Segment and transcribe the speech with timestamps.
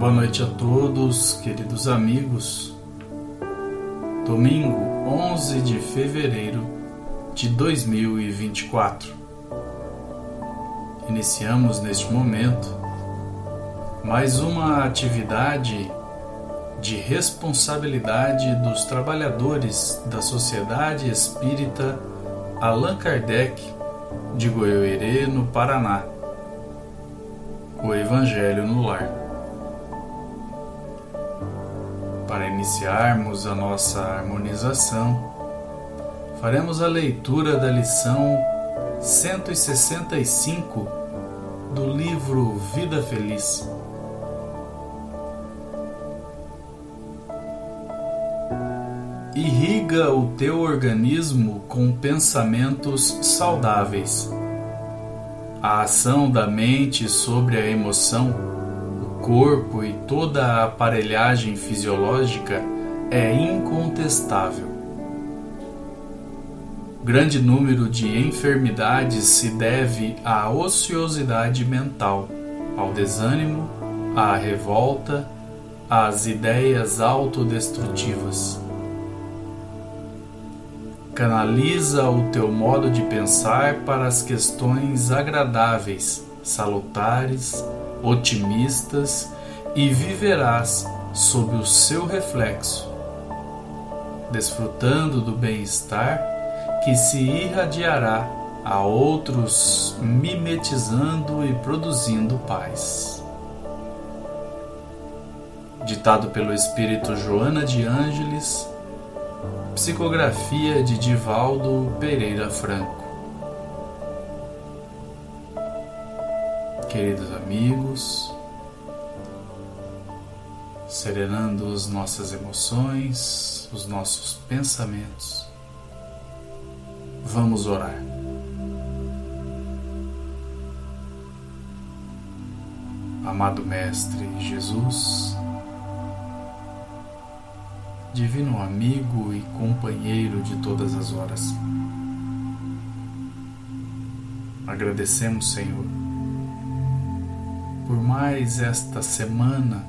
[0.00, 2.74] Boa noite a todos, queridos amigos.
[4.24, 4.74] Domingo
[5.06, 6.66] 11 de fevereiro
[7.34, 9.12] de 2024.
[11.06, 12.66] Iniciamos neste momento
[14.02, 15.92] mais uma atividade
[16.80, 21.98] de responsabilidade dos trabalhadores da Sociedade Espírita
[22.58, 23.62] Allan Kardec
[24.34, 26.04] de Goiôerê, no Paraná.
[27.84, 29.19] O Evangelho no Lar.
[32.30, 35.34] Para iniciarmos a nossa harmonização,
[36.40, 38.38] faremos a leitura da lição
[39.00, 40.86] 165
[41.74, 43.68] do livro Vida Feliz.
[49.34, 54.32] Irriga o teu organismo com pensamentos saudáveis.
[55.60, 58.59] A ação da mente sobre a emoção
[59.20, 62.62] corpo e toda a aparelhagem fisiológica
[63.10, 64.68] é incontestável.
[67.02, 72.28] Grande número de enfermidades se deve à ociosidade mental,
[72.76, 73.68] ao desânimo,
[74.14, 75.26] à revolta,
[75.88, 78.60] às ideias autodestrutivas.
[81.14, 87.64] Canaliza o teu modo de pensar para as questões agradáveis, salutares,
[88.02, 89.30] otimistas
[89.74, 92.88] e viverás sob o seu reflexo,
[94.30, 96.20] desfrutando do bem-estar
[96.84, 98.28] que se irradiará
[98.64, 103.22] a outros, mimetizando e produzindo paz.
[105.84, 108.68] Ditado pelo espírito Joana de Ângeles,
[109.74, 112.99] psicografia de Divaldo Pereira Franco.
[116.90, 118.34] Queridos amigos,
[120.88, 125.46] serenando as nossas emoções, os nossos pensamentos.
[127.24, 127.94] Vamos orar.
[133.24, 135.36] Amado Mestre Jesus,
[138.12, 141.54] Divino amigo e companheiro de todas as horas,
[144.66, 145.99] agradecemos, Senhor
[147.90, 149.84] por mais esta semana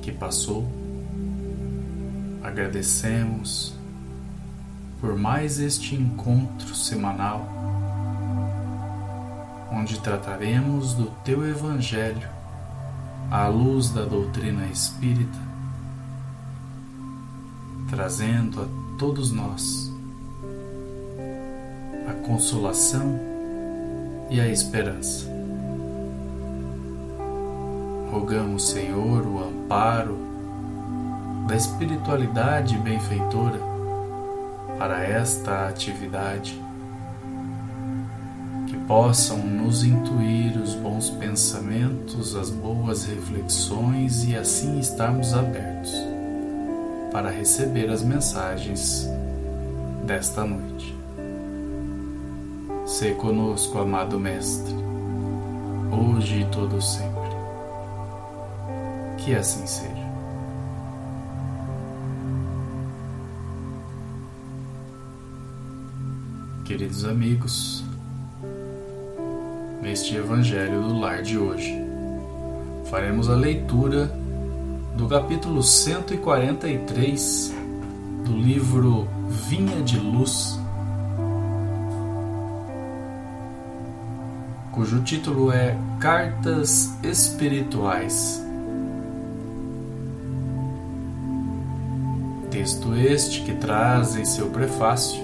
[0.00, 0.66] que passou.
[2.42, 3.74] Agradecemos
[4.98, 7.46] por mais este encontro semanal,
[9.70, 12.30] onde trataremos do Teu Evangelho
[13.30, 15.38] à luz da doutrina espírita,
[17.90, 19.92] trazendo a todos nós
[22.08, 23.20] a consolação
[24.30, 25.31] e a esperança.
[28.12, 30.18] Rogamos, Senhor, o amparo
[31.48, 33.58] da espiritualidade benfeitora
[34.78, 36.62] para esta atividade,
[38.66, 45.94] que possam nos intuir os bons pensamentos, as boas reflexões e assim estarmos abertos
[47.10, 49.08] para receber as mensagens
[50.04, 50.94] desta noite.
[52.84, 54.74] Se conosco, amado Mestre,
[55.90, 57.21] hoje e todo sempre.
[59.24, 60.10] Que assim seja.
[66.64, 67.84] Queridos amigos,
[69.80, 71.72] neste Evangelho do Lar de hoje,
[72.90, 74.10] faremos a leitura
[74.96, 77.54] do capítulo 143
[78.24, 80.58] do livro Vinha de Luz,
[84.72, 88.42] cujo título é Cartas Espirituais
[92.62, 95.20] Texto este que traz em seu prefácio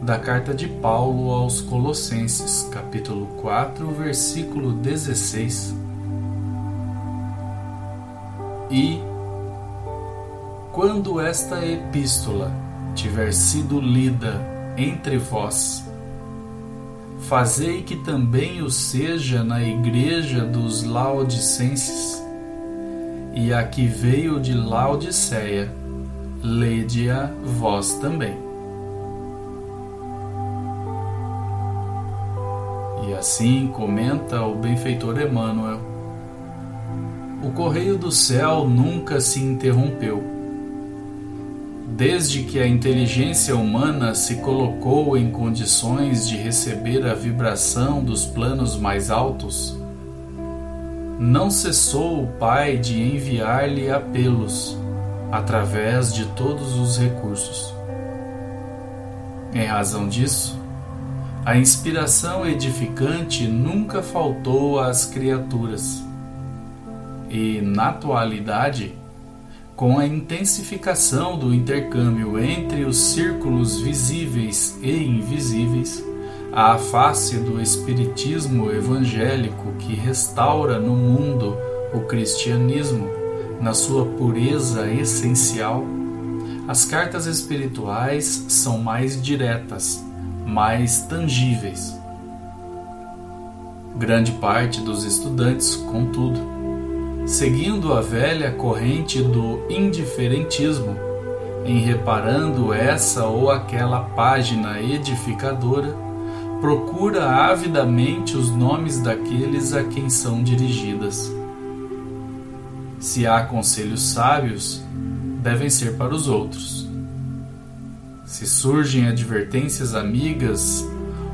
[0.00, 5.74] da carta de Paulo aos Colossenses, capítulo 4, versículo 16.
[8.70, 9.00] E
[10.70, 12.52] quando esta epístola
[12.94, 14.40] tiver sido lida
[14.76, 15.84] entre vós,
[17.28, 22.22] fazei que também o seja na igreja dos Laodicenses
[23.34, 25.70] e a que veio de Laodiceia,
[26.42, 28.36] lede-a vós também.
[33.08, 35.80] E assim comenta o benfeitor Emmanuel:
[37.42, 40.22] o correio do céu nunca se interrompeu.
[41.88, 48.78] Desde que a inteligência humana se colocou em condições de receber a vibração dos planos
[48.78, 49.76] mais altos,
[51.22, 54.76] não cessou o Pai de enviar-lhe apelos
[55.30, 57.72] através de todos os recursos.
[59.54, 60.58] Em razão disso,
[61.44, 66.02] a inspiração edificante nunca faltou às criaturas.
[67.30, 68.92] E, na atualidade,
[69.76, 76.04] com a intensificação do intercâmbio entre os círculos visíveis e invisíveis,
[76.54, 81.56] a face do Espiritismo evangélico que restaura no mundo
[81.94, 83.08] o cristianismo
[83.58, 85.82] na sua pureza essencial,
[86.68, 90.04] as cartas espirituais são mais diretas,
[90.44, 91.98] mais tangíveis.
[93.96, 96.38] Grande parte dos estudantes, contudo,
[97.24, 100.96] seguindo a velha corrente do indiferentismo,
[101.64, 106.11] em reparando essa ou aquela página edificadora,
[106.62, 111.28] procura avidamente os nomes daqueles a quem são dirigidas.
[113.00, 114.80] Se há conselhos sábios,
[115.42, 116.88] devem ser para os outros.
[118.24, 120.86] Se surgem advertências amigas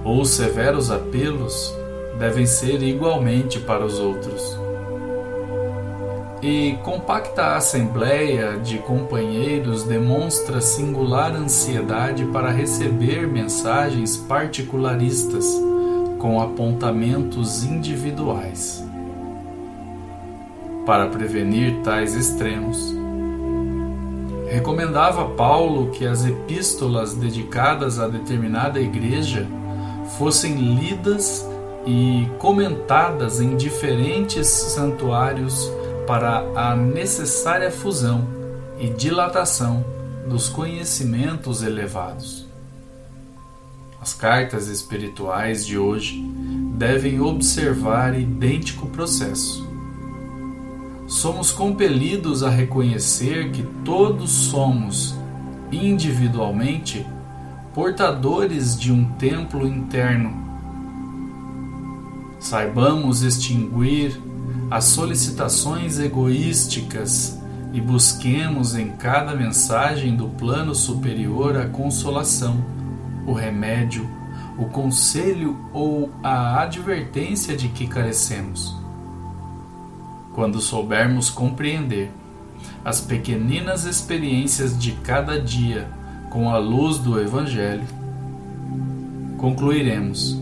[0.03, 1.75] ou severos apelos,
[2.19, 4.68] devem ser igualmente para os outros
[6.43, 15.45] e compacta assembleia de companheiros demonstra singular ansiedade para receber mensagens particularistas
[16.19, 18.85] com apontamentos individuais.
[20.87, 22.95] Para prevenir tais extremos,
[24.49, 29.47] recomendava Paulo que as epístolas dedicadas a determinada igreja
[30.17, 31.47] fossem lidas
[31.87, 35.71] e comentadas em diferentes santuários
[36.09, 38.27] para a necessária fusão
[38.81, 39.85] e dilatação
[40.27, 42.47] dos conhecimentos elevados.
[44.01, 46.19] As cartas espirituais de hoje
[46.79, 49.69] devem observar idêntico processo.
[51.07, 55.15] Somos compelidos a reconhecer que todos somos,
[55.71, 57.07] individualmente,
[57.75, 60.33] portadores de um templo interno.
[62.41, 64.19] Saibamos extinguir
[64.71, 67.39] as solicitações egoísticas
[67.73, 72.63] e busquemos em cada mensagem do plano superior a consolação,
[73.27, 74.09] o remédio,
[74.59, 78.77] o conselho ou a advertência de que carecemos.
[80.35, 82.11] Quando soubermos compreender
[82.85, 85.89] as pequeninas experiências de cada dia
[86.31, 87.87] com a luz do Evangelho,
[89.37, 90.39] concluiremos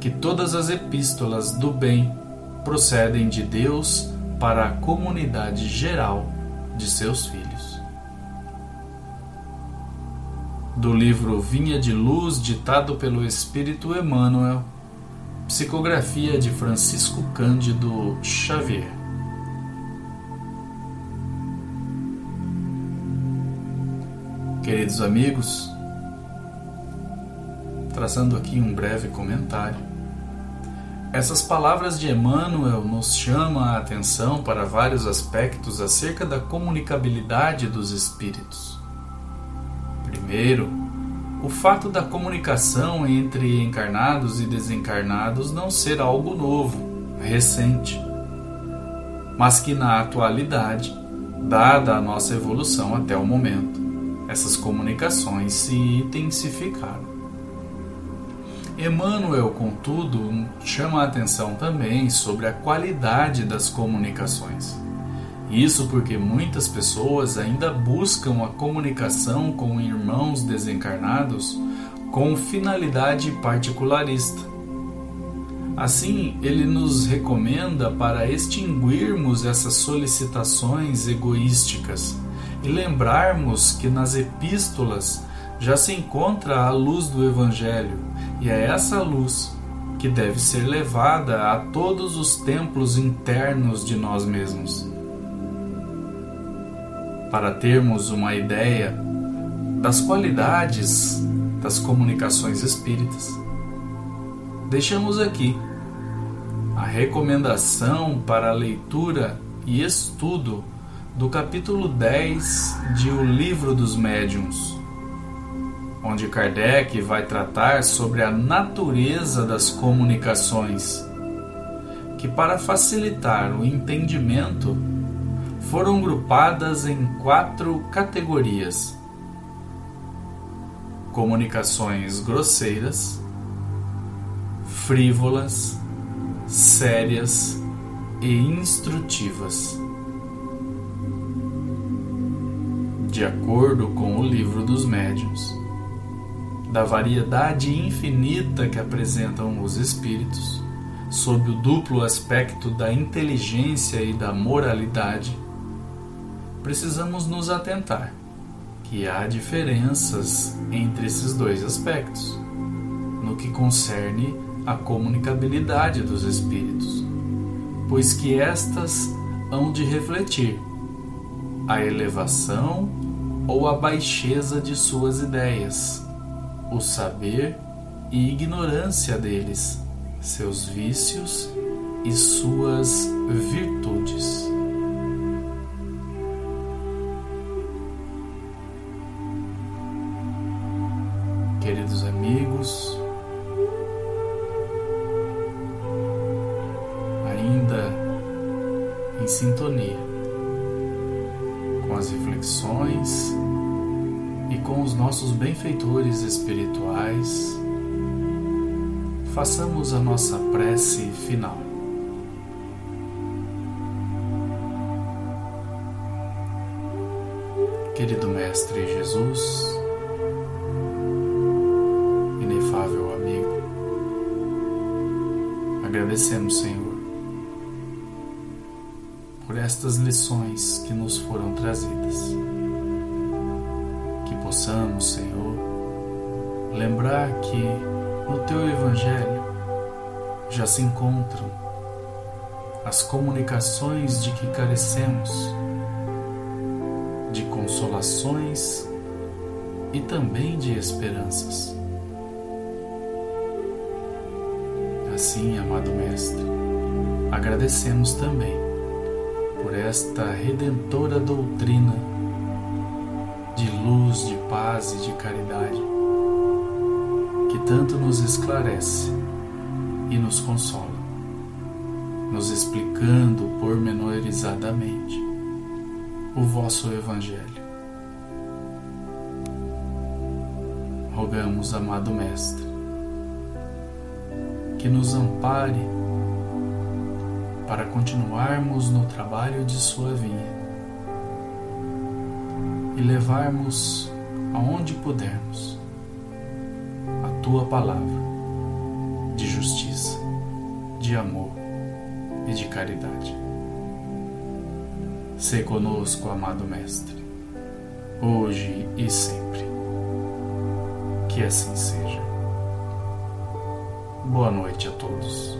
[0.00, 2.19] que todas as epístolas do bem
[2.64, 6.32] procedem de Deus para a comunidade geral
[6.76, 7.80] de seus filhos.
[10.76, 14.64] Do livro Vinha de Luz, ditado pelo Espírito Emmanuel,
[15.46, 18.90] psicografia de Francisco Cândido Xavier.
[24.62, 25.68] Queridos amigos,
[27.92, 29.89] traçando aqui um breve comentário,
[31.12, 37.90] essas palavras de Emmanuel nos chamam a atenção para vários aspectos acerca da comunicabilidade dos
[37.90, 38.78] espíritos.
[40.04, 40.70] Primeiro,
[41.42, 46.78] o fato da comunicação entre encarnados e desencarnados não ser algo novo,
[47.20, 48.00] recente,
[49.36, 50.96] mas que na atualidade,
[51.42, 53.80] dada a nossa evolução até o momento,
[54.28, 57.09] essas comunicações se intensificaram.
[58.82, 64.74] Emmanuel, contudo, chama a atenção também sobre a qualidade das comunicações.
[65.50, 71.58] Isso porque muitas pessoas ainda buscam a comunicação com irmãos desencarnados
[72.10, 74.48] com finalidade particularista.
[75.76, 82.16] Assim, ele nos recomenda para extinguirmos essas solicitações egoísticas
[82.62, 85.22] e lembrarmos que nas epístolas
[85.60, 87.98] já se encontra a luz do Evangelho
[88.40, 89.54] e é essa luz
[89.98, 94.90] que deve ser levada a todos os templos internos de nós mesmos.
[97.30, 98.98] Para termos uma ideia
[99.82, 101.22] das qualidades
[101.62, 103.38] das comunicações espíritas,
[104.70, 105.54] deixamos aqui
[106.74, 110.64] a recomendação para a leitura e estudo
[111.16, 114.79] do capítulo 10 de O Livro dos Médiuns
[116.02, 121.04] onde Kardec vai tratar sobre a natureza das comunicações,
[122.18, 124.76] que, para facilitar o entendimento,
[125.70, 128.98] foram grupadas em quatro categorias:
[131.12, 133.20] comunicações grosseiras,
[134.86, 135.78] frívolas,
[136.46, 137.60] sérias,
[138.20, 139.78] e instrutivas.
[143.10, 145.52] De acordo com o livro dos médiuns,
[146.72, 150.62] da variedade infinita que apresentam os espíritos,
[151.10, 155.36] sob o duplo aspecto da inteligência e da moralidade,
[156.62, 158.12] precisamos nos atentar
[158.84, 162.38] que há diferenças entre esses dois aspectos,
[163.22, 164.34] no que concerne
[164.66, 167.04] a comunicabilidade dos espíritos,
[167.88, 169.10] pois que estas
[169.50, 170.58] hão de refletir
[171.66, 172.88] a elevação
[173.46, 176.04] ou a baixeza de suas ideias,
[176.70, 177.56] o saber
[178.10, 179.78] e ignorância deles,
[180.20, 181.48] seus vícios
[182.04, 184.50] e suas virtudes.
[191.60, 192.98] queridos amigos,
[197.28, 197.84] ainda
[199.22, 199.96] em sintonia
[201.86, 203.32] com as reflexões
[204.50, 207.58] e com os nossos benfeitores espirituais,
[209.32, 211.58] façamos a nossa prece final.
[217.94, 219.80] Querido Mestre Jesus,
[226.10, 226.98] Agradecemos, Senhor,
[229.46, 232.49] por estas lições que nos foram trazidas.
[234.50, 235.54] Possamos, Senhor,
[236.74, 237.62] lembrar que
[238.28, 239.44] no Teu Evangelho
[240.50, 241.48] já se encontram
[242.84, 245.30] as comunicações de que carecemos,
[247.30, 248.88] de consolações
[249.92, 251.72] e também de esperanças.
[255.14, 256.42] Assim, amado Mestre,
[257.30, 258.56] agradecemos também
[259.62, 262.09] por esta redentora doutrina
[263.60, 265.78] de luz, de paz e de caridade
[267.50, 269.10] que tanto nos esclarece
[270.08, 270.88] e nos consola,
[272.32, 275.20] nos explicando pormenorizadamente
[276.34, 277.60] o vosso Evangelho.
[281.14, 282.64] Rogamos, amado Mestre,
[284.78, 285.86] que nos ampare
[287.66, 290.59] para continuarmos no trabalho de Sua vinha
[293.00, 294.12] e levarmos
[294.52, 295.78] aonde pudermos
[297.24, 298.20] a Tua palavra
[299.36, 300.18] de justiça,
[300.98, 301.50] de amor
[302.46, 303.34] e de caridade.
[305.38, 307.24] Se conosco, amado Mestre,
[308.20, 309.64] hoje e sempre.
[311.30, 312.20] Que assim seja.
[314.26, 315.58] Boa noite a todos.